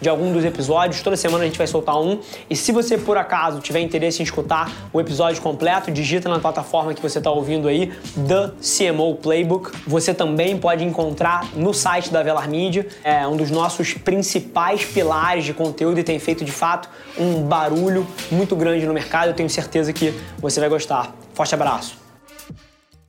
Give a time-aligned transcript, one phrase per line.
[0.00, 1.02] de algum dos episódios.
[1.02, 2.20] Toda semana a gente vai soltar um.
[2.48, 6.94] E se você por acaso tiver interesse em escutar o episódio completo, digita na plataforma
[6.94, 9.70] que você está ouvindo aí, The CMO Playbook.
[9.86, 15.44] Você também pode encontrar no site da Velar Media, é um dos nossos principais pilares
[15.44, 19.28] de conteúdo e tem feito de fato um barulho muito grande no mercado.
[19.28, 21.14] Eu tenho certeza que você vai gostar.
[21.34, 21.98] Forte abraço.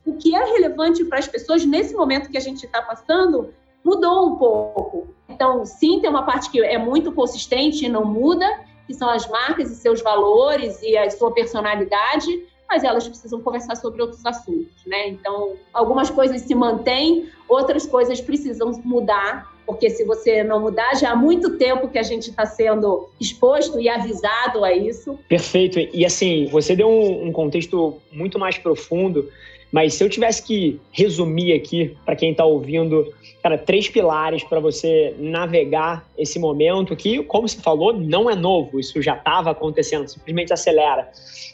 [0.04, 3.52] O que é relevante para as pessoas nesse momento que a gente está passando
[3.84, 5.08] mudou um pouco.
[5.28, 8.46] Então, sim, tem uma parte que é muito consistente e não muda,
[8.86, 13.76] que são as marcas e seus valores e a sua personalidade, mas elas precisam conversar
[13.76, 15.08] sobre outros assuntos, né?
[15.08, 21.12] Então, algumas coisas se mantêm, outras coisas precisam mudar, porque se você não mudar, já
[21.12, 25.18] há muito tempo que a gente está sendo exposto e avisado a isso.
[25.28, 25.78] Perfeito.
[25.78, 29.28] E assim, você deu um, um contexto muito mais profundo
[29.72, 34.60] mas se eu tivesse que resumir aqui para quem está ouvindo, cara, três pilares para
[34.60, 40.08] você navegar esse momento que, como você falou, não é novo, isso já estava acontecendo,
[40.08, 41.08] simplesmente acelera.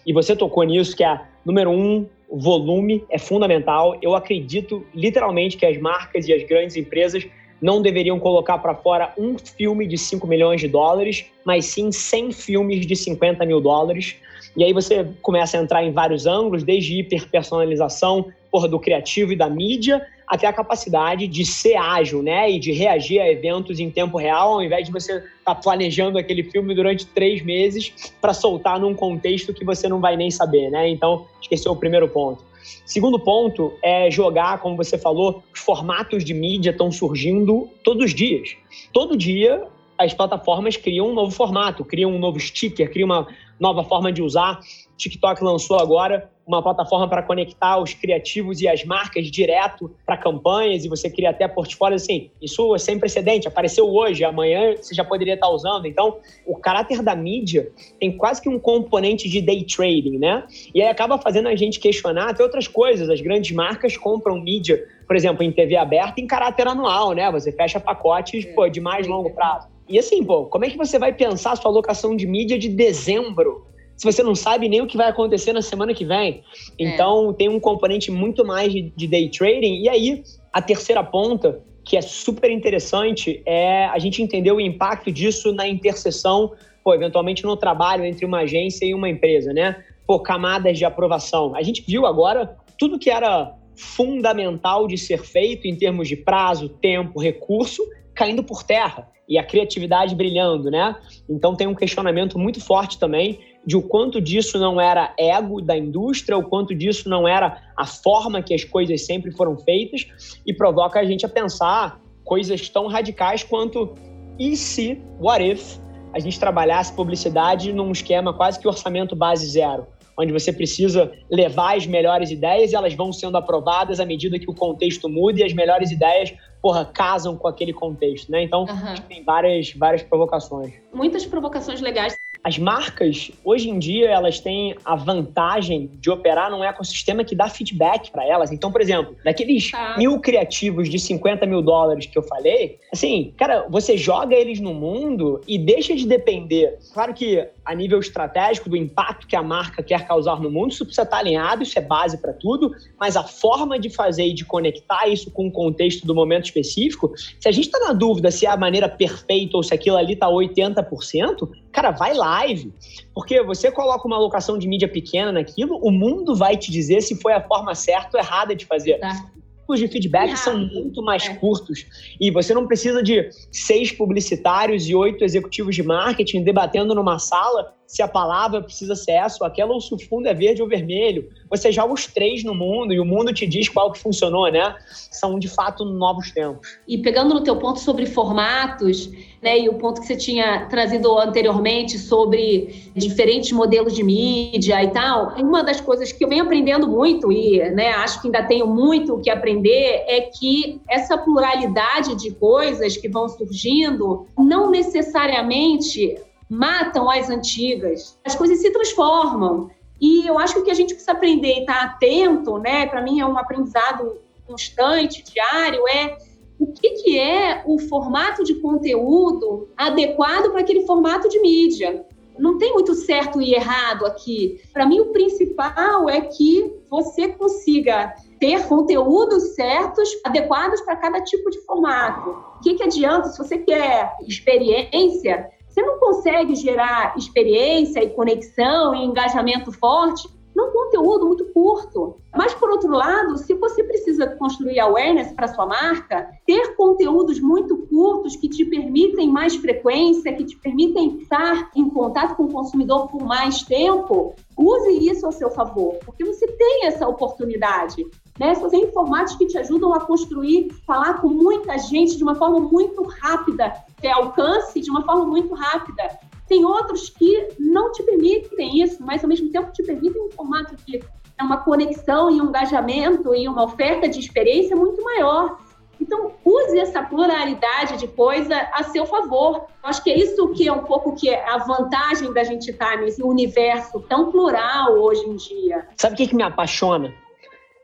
[0.06, 3.96] E você tocou nisso, que é número um, volume é fundamental.
[4.02, 7.26] Eu acredito literalmente que as marcas e as grandes empresas
[7.60, 12.32] não deveriam colocar para fora um filme de 5 milhões de dólares, mas sim 100
[12.32, 14.16] filmes de 50 mil dólares.
[14.56, 18.32] E aí você começa a entrar em vários ângulos, desde hiperpersonalização,
[18.70, 22.50] do criativo e da mídia, até a capacidade de ser ágil, né?
[22.50, 26.16] E de reagir a eventos em tempo real, ao invés de você estar tá planejando
[26.16, 30.70] aquele filme durante três meses para soltar num contexto que você não vai nem saber,
[30.70, 30.88] né?
[30.88, 32.42] Então, esqueceu o primeiro ponto.
[32.84, 38.14] Segundo ponto é jogar, como você falou, os formatos de mídia estão surgindo todos os
[38.14, 38.56] dias.
[38.92, 39.62] Todo dia
[39.98, 43.26] as plataformas criam um novo formato, criam um novo sticker, criam uma
[43.58, 44.60] nova forma de usar.
[44.96, 50.84] TikTok lançou agora uma plataforma para conectar os criativos e as marcas direto para campanhas
[50.84, 52.30] e você cria até portfólios assim.
[52.40, 55.86] Isso é sem precedente, apareceu hoje, amanhã você já poderia estar usando.
[55.86, 60.44] Então, o caráter da mídia tem quase que um componente de day trading, né?
[60.72, 63.10] E aí acaba fazendo a gente questionar até outras coisas.
[63.10, 67.30] As grandes marcas compram mídia, por exemplo, em TV aberta em caráter anual, né?
[67.30, 69.68] Você fecha pacotes pô, de mais longo prazo.
[69.88, 72.68] E assim, pô, como é que você vai pensar a sua alocação de mídia de
[72.68, 73.64] dezembro
[73.96, 76.42] se você não sabe nem o que vai acontecer na semana que vem?
[76.78, 77.32] Então, é.
[77.32, 79.80] tem um componente muito mais de, de day trading.
[79.80, 80.22] E aí,
[80.52, 85.66] a terceira ponta, que é super interessante, é a gente entender o impacto disso na
[85.66, 86.52] interseção,
[86.84, 89.82] pô, eventualmente no trabalho entre uma agência e uma empresa, né?
[90.06, 91.54] Pô, camadas de aprovação.
[91.56, 96.68] A gente viu agora tudo que era fundamental de ser feito em termos de prazo,
[96.68, 97.82] tempo, recurso,
[98.14, 100.96] caindo por terra e a criatividade brilhando, né?
[101.28, 105.76] Então tem um questionamento muito forte também de o quanto disso não era ego da
[105.76, 110.06] indústria, o quanto disso não era a forma que as coisas sempre foram feitas
[110.46, 113.94] e provoca a gente a pensar coisas tão radicais quanto
[114.38, 115.78] e se, what if,
[116.12, 119.86] a gente trabalhasse publicidade num esquema quase que orçamento base zero,
[120.16, 124.50] onde você precisa levar as melhores ideias e elas vão sendo aprovadas à medida que
[124.50, 126.32] o contexto muda e as melhores ideias
[126.66, 128.42] porra, casam com aquele contexto, né?
[128.42, 128.94] Então, uhum.
[129.08, 130.74] tem várias, várias provocações.
[130.92, 132.18] Muitas provocações legais.
[132.42, 137.48] As marcas, hoje em dia, elas têm a vantagem de operar num ecossistema que dá
[137.48, 138.52] feedback para elas.
[138.52, 139.96] Então, por exemplo, daqueles ah.
[139.96, 144.74] mil criativos de 50 mil dólares que eu falei, assim, cara, você joga eles no
[144.74, 146.78] mundo e deixa de depender.
[146.92, 150.84] Claro que a nível estratégico do impacto que a marca quer causar no mundo, isso
[150.84, 154.44] precisa estar alinhado, isso é base para tudo, mas a forma de fazer e de
[154.44, 158.46] conectar isso com o contexto do momento específico, se a gente está na dúvida se
[158.46, 162.72] é a maneira perfeita ou se aquilo ali está 80%, cara, vai live.
[163.12, 167.20] Porque você coloca uma alocação de mídia pequena naquilo, o mundo vai te dizer se
[167.20, 168.98] foi a forma certa ou errada de fazer.
[168.98, 169.35] Tá
[169.74, 171.34] de feedback são muito mais é.
[171.34, 171.86] curtos
[172.20, 177.74] e você não precisa de seis publicitários e oito executivos de marketing debatendo numa sala
[177.86, 180.68] se a palavra precisa ser essa ou aquela ou se o fundo é verde ou
[180.68, 184.50] vermelho você joga os três no mundo e o mundo te diz qual que funcionou,
[184.50, 184.74] né?
[184.90, 186.78] São de fato novos tempos.
[186.86, 189.10] E pegando no teu ponto sobre formatos,
[189.40, 194.90] né, e o ponto que você tinha trazido anteriormente sobre diferentes modelos de mídia e
[194.90, 198.66] tal, uma das coisas que eu venho aprendendo muito e, né, acho que ainda tenho
[198.66, 206.16] muito o que aprender é que essa pluralidade de coisas que vão surgindo não necessariamente
[206.48, 208.18] matam as antigas.
[208.24, 209.70] As coisas se transformam.
[210.00, 213.02] E eu acho que o que a gente precisa aprender e estar atento, né, para
[213.02, 216.16] mim é um aprendizado constante, diário, é
[216.58, 222.06] o que, que é o formato de conteúdo adequado para aquele formato de mídia.
[222.38, 224.60] Não tem muito certo e errado aqui.
[224.72, 231.50] Para mim, o principal é que você consiga ter conteúdos certos, adequados para cada tipo
[231.50, 232.30] de formato.
[232.58, 235.50] O que, que adianta se você quer experiência?
[235.76, 242.16] Você não consegue gerar experiência e conexão e engajamento forte num conteúdo muito curto.
[242.34, 247.76] Mas, por outro lado, se você precisa construir awareness para sua marca, ter conteúdos muito
[247.88, 253.08] curtos que te permitem mais frequência, que te permitem estar em contato com o consumidor
[253.08, 258.02] por mais tempo, use isso ao seu favor, porque você tem essa oportunidade.
[258.38, 258.54] Né?
[258.70, 263.02] Tem formatos que te ajudam a construir, falar com muita gente de uma forma muito
[263.02, 266.18] rápida, ter alcance de uma forma muito rápida.
[266.46, 270.76] Tem outros que não te permitem isso, mas ao mesmo tempo te permitem um formato
[270.76, 271.02] que
[271.38, 275.58] é uma conexão e um engajamento e uma oferta de experiência muito maior.
[276.00, 279.66] Então, use essa pluralidade de coisa a seu favor.
[279.82, 282.98] Acho que é isso que é um pouco que é a vantagem da gente estar
[282.98, 285.88] nesse universo tão plural hoje em dia.
[285.96, 287.12] Sabe o que, que me apaixona?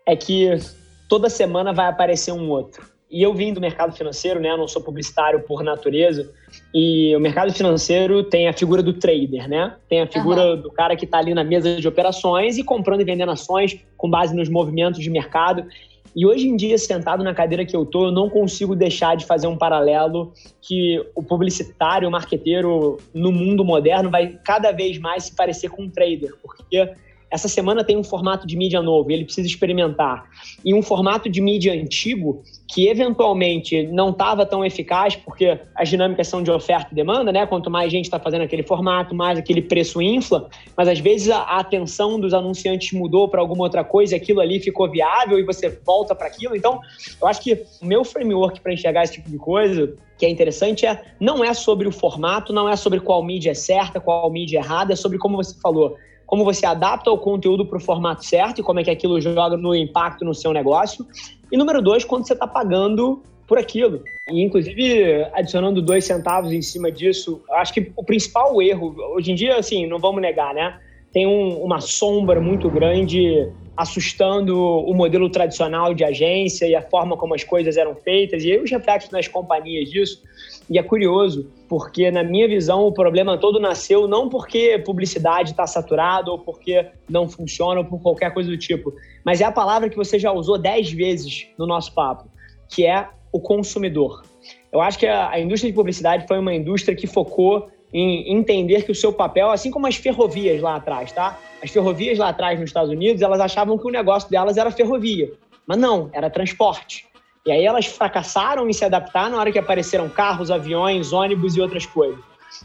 [0.06, 0.50] É que
[1.08, 2.93] toda semana vai aparecer um outro.
[3.10, 4.50] E eu vim do mercado financeiro, né?
[4.50, 6.32] Eu não sou publicitário por natureza.
[6.75, 9.76] E o mercado financeiro tem a figura do trader, né?
[9.87, 10.62] Tem a figura uhum.
[10.62, 14.08] do cara que está ali na mesa de operações e comprando e vendendo ações com
[14.08, 15.66] base nos movimentos de mercado.
[16.16, 19.26] E hoje em dia, sentado na cadeira que eu tô, eu não consigo deixar de
[19.26, 20.32] fazer um paralelo
[20.62, 25.82] que o publicitário, o marqueteiro no mundo moderno vai cada vez mais se parecer com
[25.82, 26.90] um trader, porque
[27.32, 30.25] essa semana tem um formato de mídia novo e ele precisa experimentar.
[30.62, 36.29] E um formato de mídia antigo que eventualmente não estava tão eficaz, porque as dinâmicas
[36.29, 37.46] são de oferta e demanda, né?
[37.46, 41.43] Quanto mais gente está fazendo aquele formato, mais aquele preço infla, mas às vezes a,
[41.58, 45.70] atenção dos anunciantes mudou para alguma outra coisa e aquilo ali ficou viável e você
[45.87, 46.55] volta para aquilo.
[46.55, 46.81] Então,
[47.20, 50.87] eu acho que o meu framework para enxergar esse tipo de coisa que é interessante
[50.87, 54.58] é não é sobre o formato, não é sobre qual mídia é certa, qual mídia
[54.58, 55.96] é errada, é sobre como você falou,
[56.32, 59.55] como você adapta o conteúdo para o formato certo e como é que aquilo joga
[59.55, 61.06] no impacto no seu negócio.
[61.52, 64.02] E número dois, quando você está pagando por aquilo.
[64.31, 69.34] E, inclusive, adicionando dois centavos em cima disso, acho que o principal erro, hoje em
[69.34, 70.81] dia, assim, não vamos negar, né?
[71.12, 77.14] Tem um, uma sombra muito grande assustando o modelo tradicional de agência e a forma
[77.14, 80.23] como as coisas eram feitas, e aí os reflexos nas companhias disso.
[80.72, 85.66] E é curioso, porque na minha visão o problema todo nasceu não porque publicidade está
[85.66, 88.90] saturada ou porque não funciona ou por qualquer coisa do tipo,
[89.22, 92.26] mas é a palavra que você já usou dez vezes no nosso papo,
[92.70, 94.22] que é o consumidor.
[94.72, 98.86] Eu acho que a, a indústria de publicidade foi uma indústria que focou em entender
[98.86, 101.38] que o seu papel, assim como as ferrovias lá atrás, tá?
[101.62, 105.30] As ferrovias lá atrás nos Estados Unidos, elas achavam que o negócio delas era ferrovia.
[105.66, 107.12] Mas não, era transporte.
[107.44, 111.61] E aí elas fracassaram em se adaptar na hora que apareceram carros, aviões, ônibus e
[111.61, 112.21] outras coisas.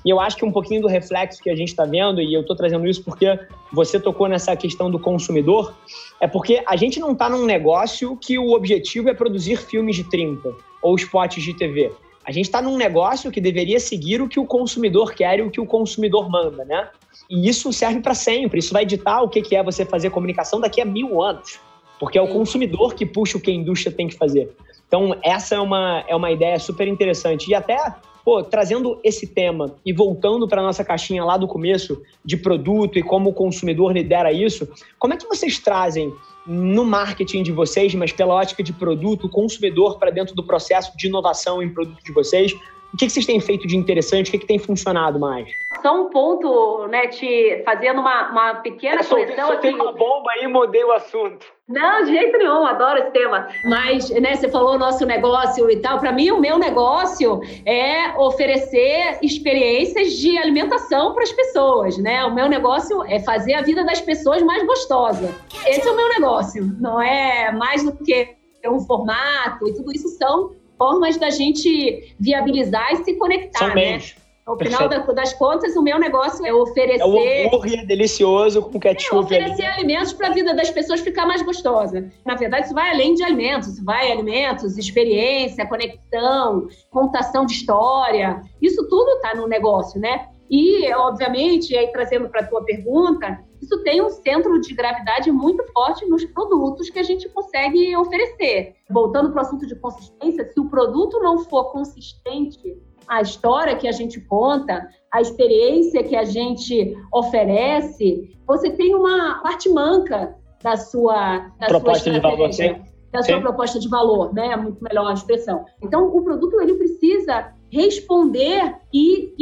[0.05, 2.41] E eu acho que um pouquinho do reflexo que a gente está vendo, e eu
[2.41, 3.39] estou trazendo isso porque
[3.73, 5.73] você tocou nessa questão do consumidor,
[6.21, 10.03] é porque a gente não está num negócio que o objetivo é produzir filmes de
[10.03, 11.91] 30 ou spots de TV.
[12.23, 15.49] A gente está num negócio que deveria seguir o que o consumidor quer e o
[15.49, 16.89] que o consumidor manda, né?
[17.29, 18.59] E isso serve para sempre.
[18.59, 21.59] Isso vai ditar o que é você fazer comunicação daqui a mil anos.
[21.99, 24.53] Porque é o consumidor que puxa o que a indústria tem que fazer.
[24.87, 27.49] Então, essa é uma, é uma ideia super interessante.
[27.49, 27.77] E até,
[28.23, 33.03] pô, trazendo esse tema e voltando para nossa caixinha lá do começo de produto e
[33.03, 34.67] como o consumidor lidera isso,
[34.97, 36.13] como é que vocês trazem
[36.45, 40.97] no marketing de vocês, mas pela ótica de produto, o consumidor para dentro do processo
[40.97, 42.55] de inovação em produto de vocês?
[42.93, 44.29] O que, vocês têm feito de interessante?
[44.29, 45.49] O que, que tem funcionado mais?
[45.81, 49.47] Só um ponto, né, te fazendo uma, uma pequena é, correção.
[49.47, 51.45] Só tem uma bomba aí, mudei o assunto.
[51.67, 53.49] Não, de jeito nenhum, adoro esse tema.
[53.65, 55.99] Mas, né, você falou o nosso negócio e tal.
[55.99, 62.23] Para mim, o meu negócio é oferecer experiências de alimentação para as pessoas, né?
[62.23, 65.35] O meu negócio é fazer a vida das pessoas mais gostosa.
[65.65, 66.63] Esse é o meu negócio.
[66.79, 72.93] Não é mais do que um formato e tudo isso são formas da gente viabilizar
[72.93, 73.99] e se conectar, São né?
[74.47, 77.01] Ao final das contas, o meu negócio é oferecer.
[77.01, 79.13] É o hambúrguer delicioso com ketchup.
[79.13, 79.79] É oferecer ali.
[79.79, 82.09] alimentos para a vida das pessoas ficar mais gostosa.
[82.25, 83.67] Na verdade, isso vai além de alimentos.
[83.67, 88.41] Isso vai alimentos, experiência, conexão, contação de história.
[88.61, 90.29] Isso tudo está no negócio, né?
[90.49, 95.63] E, obviamente, aí trazendo para a tua pergunta, isso tem um centro de gravidade muito
[95.73, 98.75] forte nos produtos que a gente consegue oferecer.
[98.89, 102.77] Voltando para o assunto de consistência, se o produto não for consistente
[103.07, 109.41] a história que a gente conta, a experiência que a gente oferece, você tem uma
[109.41, 112.75] parte manca da sua da proposta sua de valor, sim.
[113.11, 113.41] da sua sim.
[113.41, 114.47] proposta de valor, né?
[114.47, 115.65] É muito melhor a expressão.
[115.81, 119.33] Então, o produto ele precisa responder e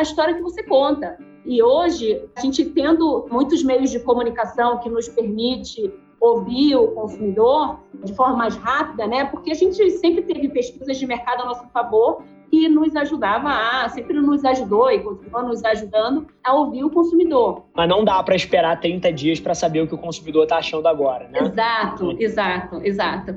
[0.00, 1.18] a história que você conta.
[1.44, 7.80] E hoje, a gente tendo muitos meios de comunicação que nos permite ouvir o consumidor
[8.04, 9.24] de forma mais rápida, né?
[9.24, 13.88] Porque a gente sempre teve pesquisas de mercado a nosso favor que nos ajudava a,
[13.88, 17.64] sempre nos ajudou e continua nos ajudando a ouvir o consumidor.
[17.74, 20.86] Mas não dá para esperar 30 dias para saber o que o consumidor está achando
[20.88, 21.38] agora, né?
[21.40, 23.36] Exato, exato, exato.